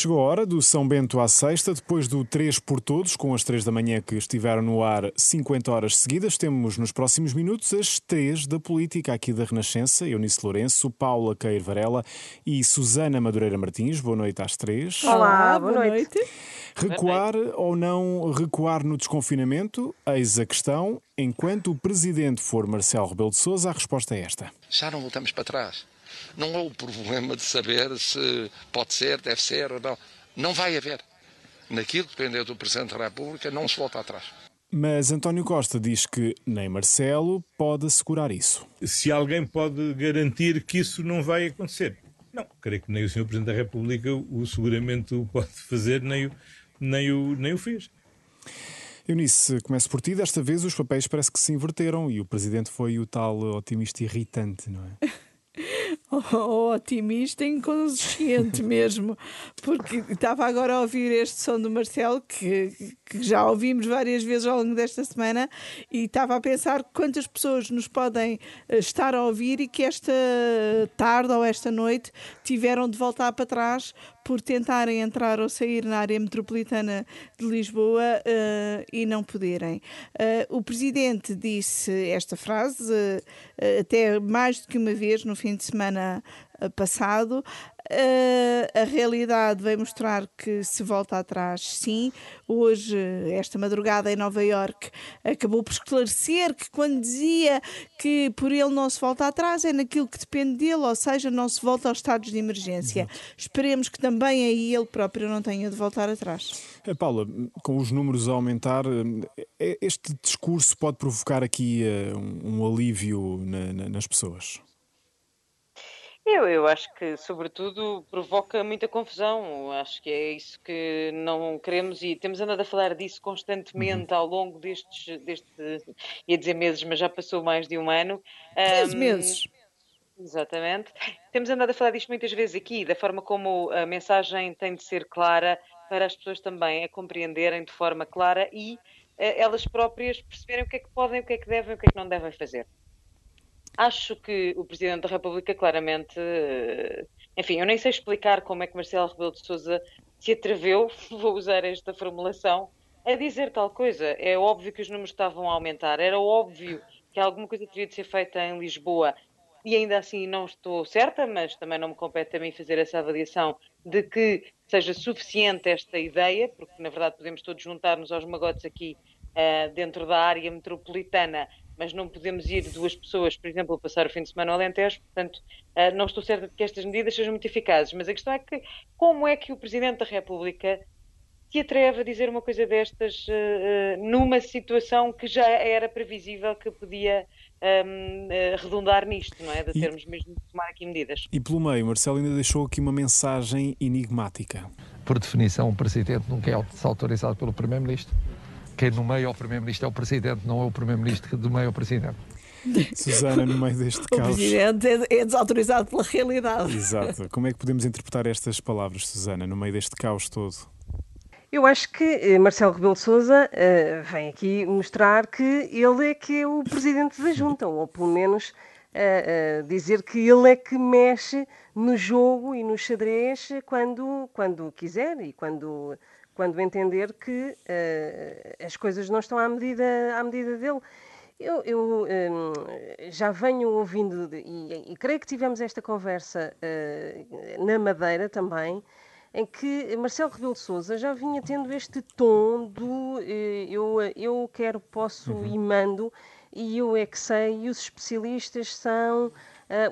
[0.00, 3.44] Chegou a hora do São Bento à sexta, depois do 3 por todos, com as
[3.44, 6.38] 3 da manhã que estiveram no ar 50 horas seguidas.
[6.38, 11.62] Temos nos próximos minutos as 3 da política aqui da Renascença, Eunice Lourenço, Paula Queiro
[11.62, 12.02] Varela
[12.46, 14.00] e Susana Madureira Martins.
[14.00, 15.04] Boa noite às três.
[15.04, 16.16] Olá, boa, boa noite.
[16.16, 16.30] noite.
[16.74, 17.52] Recuar noite.
[17.56, 19.94] ou não recuar no desconfinamento?
[20.06, 20.98] Eis a questão.
[21.18, 24.50] Enquanto o presidente for Marcelo Rebelo de Sousa, a resposta é esta.
[24.70, 25.89] Já não voltamos para trás.
[26.36, 29.98] Não há o problema de saber se pode ser, deve ser ou não.
[30.36, 31.00] Não vai haver.
[31.68, 34.24] Naquilo que depender do Presidente da República, não se volta atrás.
[34.72, 38.66] Mas António Costa diz que nem Marcelo pode assegurar isso.
[38.82, 41.98] Se alguém pode garantir que isso não vai acontecer?
[42.32, 43.24] Não, creio que nem o Sr.
[43.24, 46.32] Presidente da República o seguramente o pode fazer, nem o,
[46.78, 47.90] nem o, nem o fez.
[49.08, 50.14] Eunice, começo por ti.
[50.14, 54.04] Desta vez os papéis parece que se inverteram e o Presidente foi o tal otimista
[54.04, 55.08] irritante, não é?
[56.10, 59.16] otimista inconsciente mesmo,
[59.62, 64.46] porque estava agora a ouvir este som do Marcelo, que, que, já ouvimos várias vezes
[64.46, 65.48] ao longo desta semana,
[65.90, 70.12] e estava a pensar quantas pessoas nos podem eh, estar a ouvir e que esta
[70.96, 72.10] tarde ou esta noite
[72.42, 77.06] tiveram de voltar para trás por tentarem entrar ou sair na área metropolitana
[77.38, 79.80] de Lisboa uh, e não poderem.
[80.14, 85.56] Uh, o presidente disse esta frase uh, até mais do que uma vez no fim
[85.56, 86.22] de semana
[86.68, 87.44] passado.
[87.90, 92.12] Uh, a realidade vai mostrar que se volta atrás, sim.
[92.46, 92.96] Hoje,
[93.32, 94.90] esta madrugada em Nova York,
[95.24, 97.60] acabou por esclarecer que quando dizia
[97.98, 101.48] que por ele não se volta atrás é naquilo que depende dele, ou seja, não
[101.48, 103.08] se volta aos estados de emergência.
[103.10, 103.20] Exato.
[103.36, 106.62] Esperemos que também aí ele próprio não tenha de voltar atrás.
[106.86, 107.26] Eh, Paula,
[107.62, 108.84] com os números a aumentar,
[109.58, 111.82] eh, este discurso pode provocar aqui
[112.44, 114.60] um alívio na, na, nas pessoas?
[116.32, 119.72] Eu, eu acho que, sobretudo, provoca muita confusão.
[119.72, 124.18] Acho que é isso que não queremos e temos andado a falar disso constantemente uhum.
[124.18, 125.50] ao longo destes, deste,
[126.28, 128.22] ia dizer meses, mas já passou mais de um ano.
[128.54, 129.48] 15 um, meses.
[130.20, 130.92] Exatamente.
[131.32, 134.84] Temos andado a falar disto muitas vezes aqui, da forma como a mensagem tem de
[134.84, 135.58] ser clara
[135.88, 138.78] para as pessoas também a compreenderem de forma clara e uh,
[139.18, 141.86] elas próprias perceberem o que é que podem, o que é que devem, o que
[141.86, 142.66] é que não devem fazer.
[143.76, 146.14] Acho que o Presidente da República claramente.
[146.18, 149.80] Eh, enfim, eu nem sei explicar como é que Marcelo Rebelo de Souza
[150.18, 152.68] se atreveu, vou usar esta formulação,
[153.04, 154.06] a dizer tal coisa.
[154.18, 156.82] É óbvio que os números estavam a aumentar, era óbvio
[157.12, 159.14] que alguma coisa teria de ser feita em Lisboa
[159.64, 162.98] e ainda assim não estou certa, mas também não me compete a mim fazer essa
[162.98, 168.64] avaliação de que seja suficiente esta ideia, porque na verdade podemos todos juntar-nos aos magotes
[168.64, 168.96] aqui
[169.34, 171.48] uh, dentro da área metropolitana
[171.80, 175.00] mas não podemos ir duas pessoas, por exemplo, passar o fim de semana ao Alentejo,
[175.00, 175.40] portanto,
[175.74, 178.38] eh, não estou certa de que estas medidas sejam muito eficazes, mas a questão é
[178.38, 178.62] que
[178.98, 180.78] como é que o Presidente da República
[181.50, 186.70] se atreve a dizer uma coisa destas uh, numa situação que já era previsível que
[186.70, 187.26] podia
[187.62, 189.64] um, uh, redundar nisto, não é?
[189.64, 191.26] De termos e, mesmo de tomar aqui medidas.
[191.32, 194.70] E pelo meio, Marcelo ainda deixou aqui uma mensagem enigmática.
[195.04, 196.54] Por definição, o Presidente nunca é
[196.84, 198.14] autorizado pelo Primeiro-Ministro
[198.76, 202.16] quem nomeia o Primeiro-Ministro é o Presidente, não é o Primeiro-Ministro que nomeia o Presidente.
[202.94, 204.20] Susana, no meio deste caos.
[204.20, 206.76] O Presidente é, é desautorizado pela realidade.
[206.76, 207.28] Exato.
[207.30, 210.54] Como é que podemos interpretar estas palavras, Susana, no meio deste caos todo?
[211.50, 216.14] Eu acho que eh, Marcelo Rebelo de Sousa uh, vem aqui mostrar que ele é
[216.14, 220.54] que é o presidente da junta, ou pelo menos uh, uh, dizer que ele é
[220.54, 225.98] que mexe no jogo e no xadrez quando, quando quiser e quando
[226.40, 229.84] quando entender que uh, as coisas não estão à medida,
[230.16, 230.80] à medida dele.
[231.38, 237.66] Eu, eu um, já venho ouvindo, de, e, e, creio que tivemos esta conversa uh,
[237.66, 238.82] na Madeira também,
[239.34, 244.50] em que Marcelo Rebelo de Sousa já vinha tendo este tom do uh, eu, eu
[244.50, 245.44] quero, posso uhum.
[245.44, 246.10] e mando,
[246.54, 249.30] e eu é que sei, e os especialistas são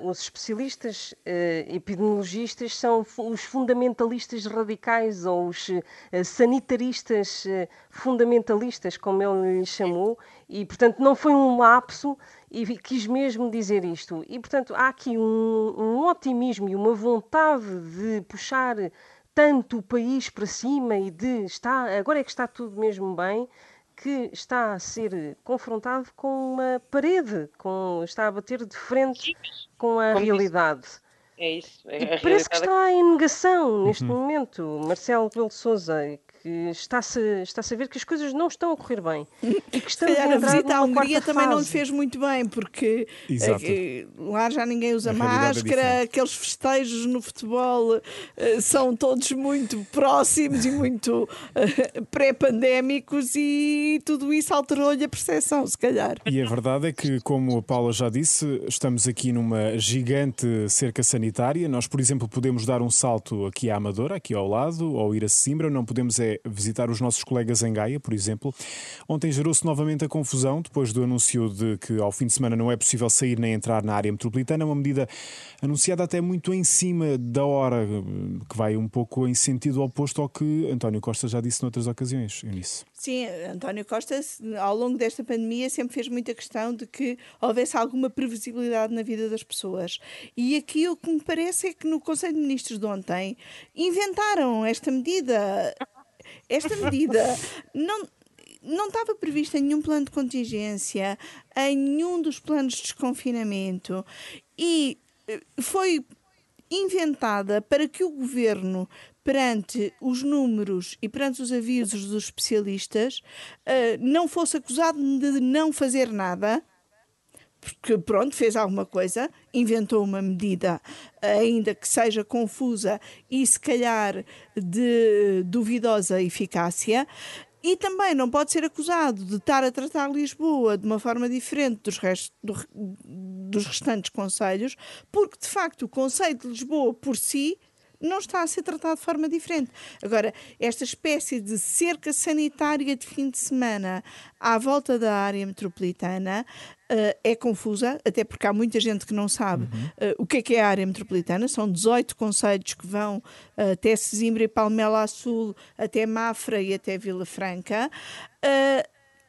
[0.03, 5.81] os especialistas uh, epidemiologistas são os fundamentalistas radicais ou os uh,
[6.23, 7.45] sanitaristas
[7.89, 12.17] fundamentalistas, como ele lhe chamou, e portanto não foi um lapso
[12.51, 14.23] e quis mesmo dizer isto.
[14.27, 18.75] E portanto há aqui um, um otimismo e uma vontade de puxar
[19.33, 23.47] tanto o país para cima e de está agora é que está tudo mesmo bem
[24.01, 29.35] que está a ser confrontado com uma parede, com, está a bater de frente
[29.77, 30.87] com a realidade.
[31.37, 31.81] É isso.
[31.85, 34.09] É parece que está em negação neste uhum.
[34.09, 34.81] momento.
[34.85, 36.01] Marcelo Rebelo de Sousa,
[36.41, 39.27] que está-se está -se a ver que as coisas não estão a correr bem.
[39.71, 41.55] E que estamos a, a visita à Hungria também fase.
[41.55, 47.05] não lhe fez muito bem, porque é, lá já ninguém usa máscara, é aqueles festejos
[47.05, 48.01] no futebol uh,
[48.61, 51.27] são todos muito próximos e muito
[52.09, 56.17] pré-pandémicos e tudo isso alterou-lhe a percepção, se calhar.
[56.25, 61.03] E a verdade é que, como a Paula já disse, estamos aqui numa gigante cerca
[61.03, 61.67] sanitária.
[61.67, 65.25] Nós, por exemplo, podemos dar um salto aqui à Amadora, aqui ao lado, ou ir
[65.25, 68.53] a Simbra, não podemos é visitar os nossos colegas em Gaia, por exemplo.
[69.07, 72.71] Ontem gerou-se novamente a confusão depois do anúncio de que ao fim de semana não
[72.71, 75.07] é possível sair nem entrar na área metropolitana, uma medida
[75.61, 77.87] anunciada até muito em cima da hora,
[78.49, 82.43] que vai um pouco em sentido oposto ao que António Costa já disse noutras ocasiões,
[82.43, 82.85] Eunice.
[82.93, 84.19] Sim, António Costa,
[84.59, 89.29] ao longo desta pandemia, sempre fez muita questão de que houvesse alguma previsibilidade na vida
[89.29, 89.99] das pessoas.
[90.35, 93.37] E aqui o que me parece é que no Conselho de Ministros de ontem
[93.73, 95.73] inventaram esta medida
[96.47, 97.23] esta medida
[97.73, 98.07] não,
[98.61, 101.17] não estava prevista em nenhum plano de contingência,
[101.55, 104.05] em nenhum dos planos de desconfinamento
[104.57, 104.97] e
[105.27, 106.05] eh, foi
[106.71, 108.87] inventada para que o governo,
[109.23, 113.21] perante os números e perante os avisos dos especialistas,
[113.65, 116.63] eh, não fosse acusado de não fazer nada
[117.59, 120.81] porque pronto, fez alguma coisa, inventou uma medida,
[121.21, 124.23] ainda que seja confusa e se calhar
[124.55, 127.07] de duvidosa eficácia,
[127.61, 131.81] e também não pode ser acusado de estar a tratar Lisboa de uma forma diferente
[131.83, 132.55] dos, restos, do,
[133.03, 134.75] dos restantes conselhos,
[135.11, 137.57] porque de facto o Conselho de Lisboa por si
[137.99, 139.71] não está a ser tratado de forma diferente.
[140.01, 144.01] Agora, esta espécie de cerca sanitária de fim de semana
[144.39, 146.45] à volta da área metropolitana
[146.91, 150.09] uh, é confusa, até porque há muita gente que não sabe uhum.
[150.09, 151.47] uh, o que é, que é a área metropolitana.
[151.47, 156.97] São 18 conselhos que vão uh, até Sesimbra e Palmela Sul, até Mafra e até
[156.97, 157.89] Vila Franca.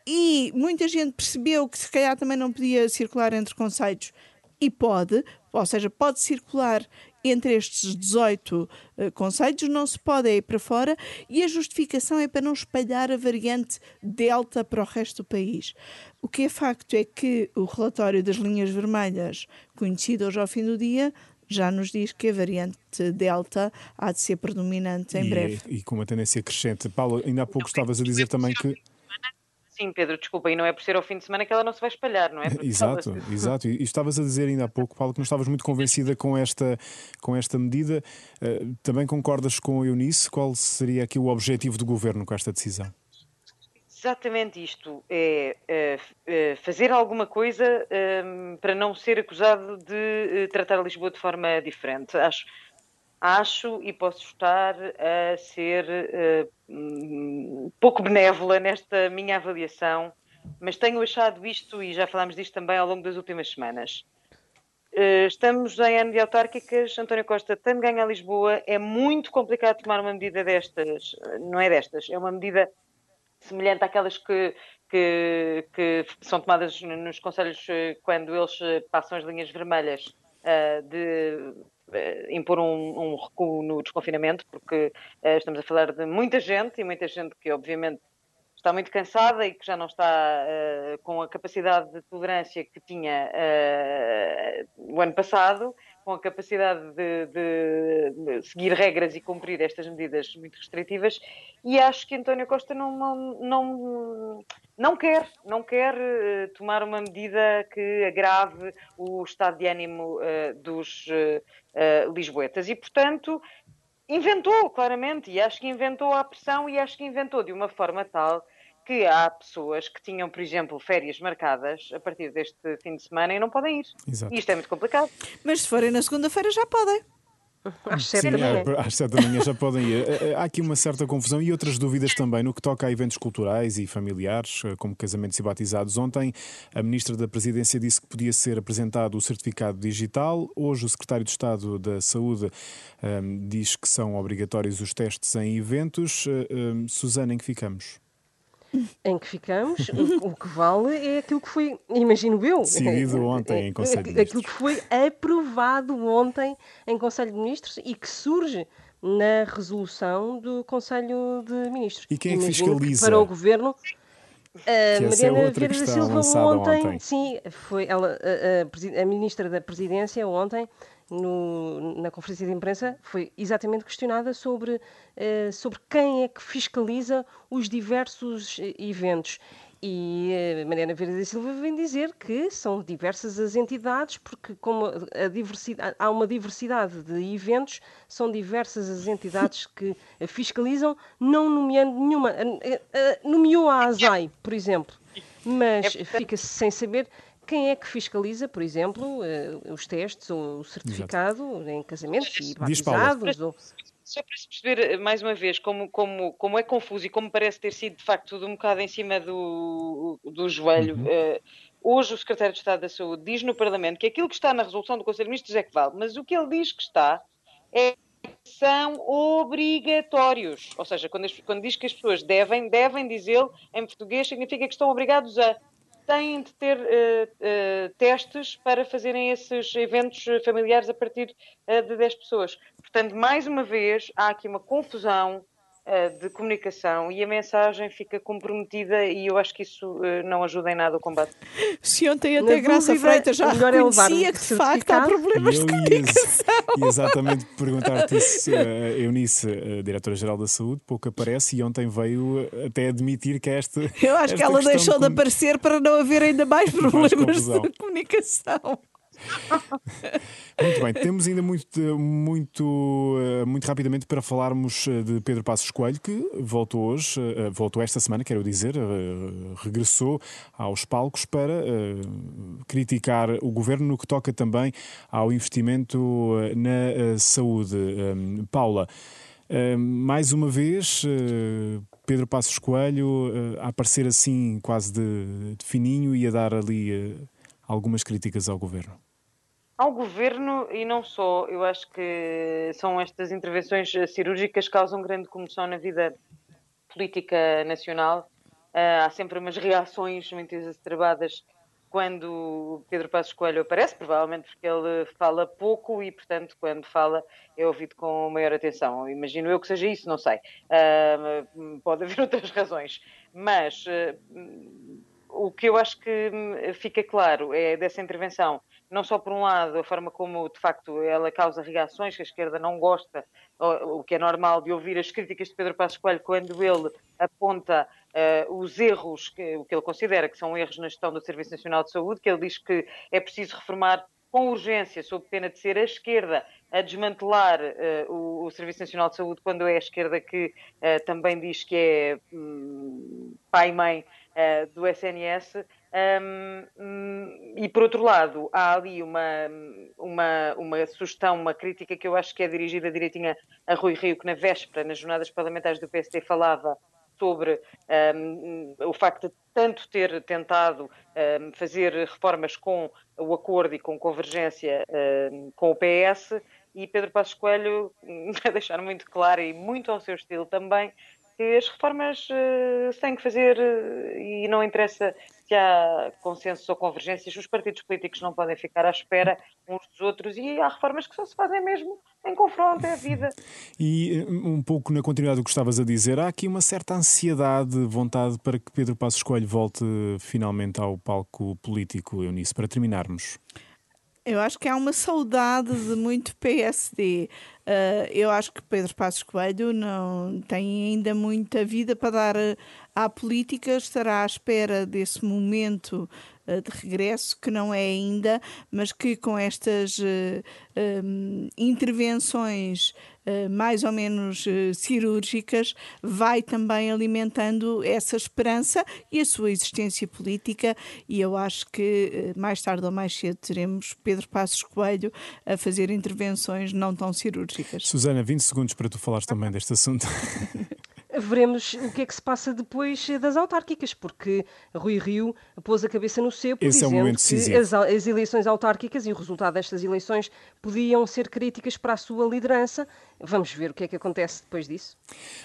[0.07, 4.13] e muita gente percebeu que se calhar também não podia circular entre conselhos
[4.61, 6.87] e pode, ou seja, pode circular
[7.25, 8.69] entre estes 18
[8.99, 10.97] uh, conceitos, não se pode ir para fora
[11.29, 15.75] e a justificação é para não espalhar a variante Delta para o resto do país.
[16.23, 19.47] O que é facto é que o relatório das linhas vermelhas,
[19.77, 21.13] conhecido hoje ao fim do dia,
[21.51, 25.61] já nos diz que a variante Delta há de ser predominante em e, breve.
[25.67, 26.89] E com uma tendência crescente.
[26.89, 28.75] Paulo, ainda há pouco estavas a dizer também que
[29.81, 31.73] Sim, Pedro, desculpa, e não é por ser ao fim de semana que ela não
[31.73, 32.51] se vai espalhar, não é?
[32.51, 33.67] Porque exato, exato.
[33.67, 36.79] E, estavas a dizer ainda há pouco, Paulo, que não estavas muito convencida com esta,
[37.23, 38.03] com esta medida.
[38.43, 40.31] Uh, também concordas com a Eunice?
[40.31, 42.93] Qual seria aqui o objetivo do governo com esta decisão?
[43.89, 45.03] Exatamente isto.
[45.09, 47.87] É, é, é fazer alguma coisa
[48.23, 52.19] um, para não ser acusado de tratar Lisboa de forma diferente.
[52.19, 52.45] Acho
[53.21, 56.49] acho e posso estar a ser
[57.81, 60.13] pouco benévola nesta minha avaliação,
[60.61, 64.05] mas tenho achado isto, e já falámos disto também ao longo das últimas semanas.
[64.93, 69.79] Uh, estamos em ano de autárquicas, António Costa tem de ganhar Lisboa, é muito complicado
[69.79, 72.71] tomar uma medida destas, não é destas, é uma medida
[73.39, 74.55] semelhante àquelas que,
[74.91, 78.59] que, que são tomadas nos conselhos eh, quando eles
[78.91, 80.15] passam as linhas vermelhas
[80.85, 81.55] de
[82.31, 84.93] impor um, um, recuo no desconfinamento, porque
[85.23, 88.01] uh, estamos a falar de muita gente e muita gente que, obviamente,
[88.57, 92.81] está muito cansada e que já não está uh, com a capacidade de tolerância que
[92.81, 93.31] tinha
[94.77, 95.75] o ano passado
[96.05, 101.21] com a capacidade de, de, seguir regras e cumprir estas medidas muito restritivas.
[101.65, 104.45] E acho que António Costa não, não, não,
[104.79, 110.55] não quer, não quer uh, tomar uma medida que agrave o estado de ânimo uh,
[110.57, 112.69] dos uh, lisboetas.
[112.69, 113.41] E, portanto,
[114.09, 118.05] inventou claramente e acho que inventou a pressão e acho que inventou de uma forma
[118.05, 118.45] tal
[118.91, 123.33] que há pessoas que tinham, por exemplo, férias marcadas a partir deste fim de semana
[123.33, 123.87] e não podem ir.
[124.09, 124.35] Exato.
[124.35, 125.09] E isto é muito complicado.
[125.45, 127.01] Mas se forem na segunda-feira já podem.
[127.85, 128.65] Às sete da manhã.
[128.79, 130.09] Às sete da manhã já podem ir.
[130.09, 132.91] Eh, eh, há aqui uma certa confusão e outras dúvidas também no que toca a
[132.91, 135.97] eventos culturais e familiares, eh, como casamentos e batizados.
[135.97, 136.33] Ontem,
[136.75, 140.51] a Ministra da Presidência disse que podia ser apresentado o certificado digital.
[140.57, 142.47] Hoje, o Secretário de Estado da Saúde
[143.01, 146.27] um, ehm, diz que são obrigatórios os testes em eventos.
[146.27, 148.01] Um, ehm, Susana, em que ficamos?
[149.05, 149.89] Em que ficamos,
[150.23, 154.29] o, que vale é aquilo que foi, imagino eu, decidido ontem em Conselho de Ministros.
[154.29, 158.67] Aquilo que foi aprovado ontem em Conselho de Ministros e que surge
[159.03, 162.07] na resolução do Conselho de Ministros.
[162.11, 163.05] E quem é que fiscaliza?
[163.05, 163.75] Que para o Governo.
[164.67, 169.61] A Mariana Vieira da Silva ontem, ontem, sim, foi ela, a, a, a, Ministra da
[169.61, 170.69] Presidência ontem
[171.11, 177.27] no, na conferência de imprensa foi exatamente questionada sobre, uh, sobre quem é que fiscaliza
[177.51, 179.39] os diversos eventos.
[179.83, 180.31] E
[180.63, 185.29] a Mariana Vieira da Silva vem dizer que são diversas as entidades, porque como a
[185.29, 192.35] diversidade, há uma diversidade de eventos, são diversas as entidades que fiscalizam, não nomeando nenhuma.
[193.25, 194.95] Nomeou a ASAI, por exemplo,
[195.47, 197.09] mas é fica-se sem saber
[197.51, 199.23] quem é que fiscaliza, por exemplo,
[199.69, 201.69] os testes ou o certificado Exato.
[201.69, 203.41] em casamentos e batizados.
[203.41, 203.53] Ou...
[204.05, 207.59] Só para se perceber, mais uma vez, como, como, como é confuso e como parece
[207.59, 210.95] ter sido, de facto, tudo um bocado em cima do, do joelho.
[210.95, 211.07] Uhum.
[211.07, 211.41] Uh,
[211.83, 214.63] hoje o Secretário de Estado da Saúde diz no Parlamento que aquilo que está na
[214.63, 217.21] resolução do Conselho de Ministros é que vale, mas o que ele diz que está
[217.73, 217.97] é
[218.45, 220.71] são obrigatórios.
[220.79, 224.75] Ou seja, quando, quando diz que as pessoas devem, devem dizê-lo em português, significa que
[224.75, 225.57] estão obrigados a
[226.11, 231.37] têm de ter uh, uh, testes para fazerem esses eventos familiares a partir
[231.69, 232.59] uh, de 10 pessoas.
[232.81, 235.45] Portanto, mais uma vez, há aqui uma confusão
[236.21, 240.75] de comunicação e a mensagem fica comprometida e eu acho que isso não ajuda em
[240.75, 241.33] nada o combate.
[241.83, 245.01] Se ontem até Na Graça dúvida, Freitas já é reconhecia é que de facto há
[245.03, 246.45] problemas de comunicação.
[246.79, 249.49] E exatamente perguntar-te isso, Eunice,
[249.83, 253.81] Diretora-Geral da Saúde, pouco aparece e ontem veio até admitir que esta.
[254.03, 257.63] Eu acho que ela deixou de, de aparecer para não haver ainda mais problemas mais
[257.63, 258.79] de comunicação.
[260.61, 265.71] muito bem, temos ainda muito, muito, eh, muito rapidamente para falarmos eh, de Pedro Passos
[265.71, 268.75] Coelho, que voltou hoje, eh, voltou esta semana, quero dizer,
[269.63, 270.21] regressou
[270.53, 271.65] aos palcos para
[272.67, 274.73] criticar o governo no que toca também
[275.11, 277.77] ao investimento na saúde.
[278.51, 278.87] Paula.
[279.79, 281.03] mais uma vez,
[282.07, 287.17] Pedro Passos Coelho a aparecer assim quase de, de fininho e a dar ali
[287.67, 288.95] algumas críticas ao governo
[289.81, 291.47] ao governo e não só.
[291.49, 296.15] Eu acho que são estas intervenções cirúrgicas que causam grande comoção na vida
[296.93, 298.31] política nacional.
[298.75, 301.47] Uh, há sempre umas reações muito exacerbadas
[301.89, 307.25] quando Pedro Passos Coelho aparece, provavelmente porque ele fala pouco e, portanto, quando fala
[307.57, 309.09] é ouvido com maior atenção.
[309.09, 310.37] Imagino eu que seja isso, não sei.
[310.67, 313.01] Uh, pode haver outras razões.
[313.33, 316.31] Mas uh, o que eu acho que
[316.75, 318.61] fica claro é dessa intervenção
[318.91, 322.25] não só por um lado a forma como de facto ela causa reações que a
[322.25, 323.25] esquerda não gosta,
[323.59, 327.87] o que é normal de ouvir as críticas de Pedro Passos Coelho quando ele aponta
[328.49, 331.53] uh, os erros, que, o que ele considera que são erros na gestão do Serviço
[331.53, 335.59] Nacional de Saúde, que ele diz que é preciso reformar com urgência, sob pena de
[335.59, 339.79] ser a esquerda a desmantelar uh, o, o, Serviço Nacional de Saúde, quando é a
[339.79, 344.05] esquerda que uh, também diz que é um, pai e mãe
[344.73, 345.65] do SNS.
[345.93, 349.49] Um, e por outro lado, há ali uma,
[349.99, 354.17] uma, uma sugestão, uma crítica que eu acho que é dirigida direitinha a Rui Rio,
[354.17, 356.77] que na véspera, nas jornadas parlamentares do PSD, falava
[357.19, 357.61] sobre
[358.15, 360.89] um, o facto de tanto ter tentado
[361.41, 364.87] um, fazer reformas com o acordo e com convergência
[365.55, 366.41] com o PS,
[366.75, 367.93] e Pedro Passos Coelho
[368.53, 370.93] deixar muito claro e muito ao seu estilo também
[371.57, 372.27] as reformas
[372.93, 375.15] se têm que fazer uh, e não interessa
[375.47, 379.37] se há consensos ou convergências, os partidos políticos não podem ficar à espera
[379.69, 382.97] uns dos outros e há reformas que só se fazem mesmo em confronto, é a
[382.97, 383.31] vida.
[383.79, 386.95] E eh, um pouco na continuidade do que estavas a dizer, há aqui uma certa
[386.95, 389.85] ansiedade, vontade para que Pedro Passos Coelho volte
[390.21, 393.39] finalmente ao palco político, Eunice, para terminarmos.
[394.31, 397.29] Eu acho que há uma saudade de muito PSD.
[397.67, 402.37] Uh, ah, eu acho que Pedro Passos Coelho não tem ainda muita vida para dar
[403.05, 406.09] à política, estará à espera desse momento
[406.47, 408.41] uh, de regresso, que não é ainda,
[408.71, 412.95] mas que com estas uh, um, intervenções
[413.27, 420.09] eh, mais ou menos eh, cirúrgicas, vai também alimentando essa esperança e a sua existência
[420.09, 420.75] política.
[421.07, 425.13] E eu acho que eh, mais tarde ou mais cedo teremos Pedro Passos Coelho
[425.45, 427.87] a fazer intervenções não tão cirúrgicas.
[427.87, 430.07] Susana, 20 segundos para tu falares também deste assunto.
[431.21, 435.89] veremos o que é que se passa depois das autárquicas, porque Rui Rio pôs a
[435.89, 439.85] cabeça no cepo Esse dizendo é que as, as, eleições autárquicas e o resultado destas
[439.85, 442.87] eleições podiam ser críticas para a sua liderança.
[443.23, 444.97] Vamos ver o que é que acontece depois disso.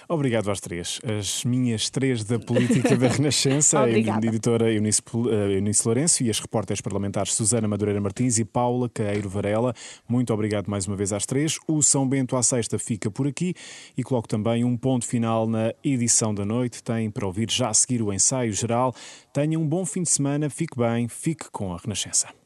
[0.08, 1.00] Obrigado às três.
[1.18, 6.40] As minhas três da política da Renascença, a editora Eunice, uh, Eunice Lourenço e as
[6.40, 9.74] repórteres parlamentares Susana Madureira Martins e Paula Caeiro Varela.
[10.08, 11.58] Muito obrigado mais uma vez às três.
[11.68, 13.54] O São Bento à Sexta fica por aqui
[13.96, 16.82] e coloco também um ponto final na edição da noite.
[16.82, 18.94] Tem para ouvir já a seguir o ensaio geral.
[19.32, 22.45] Tenha um bom fim de semana, fique bem, fique com a Renascença.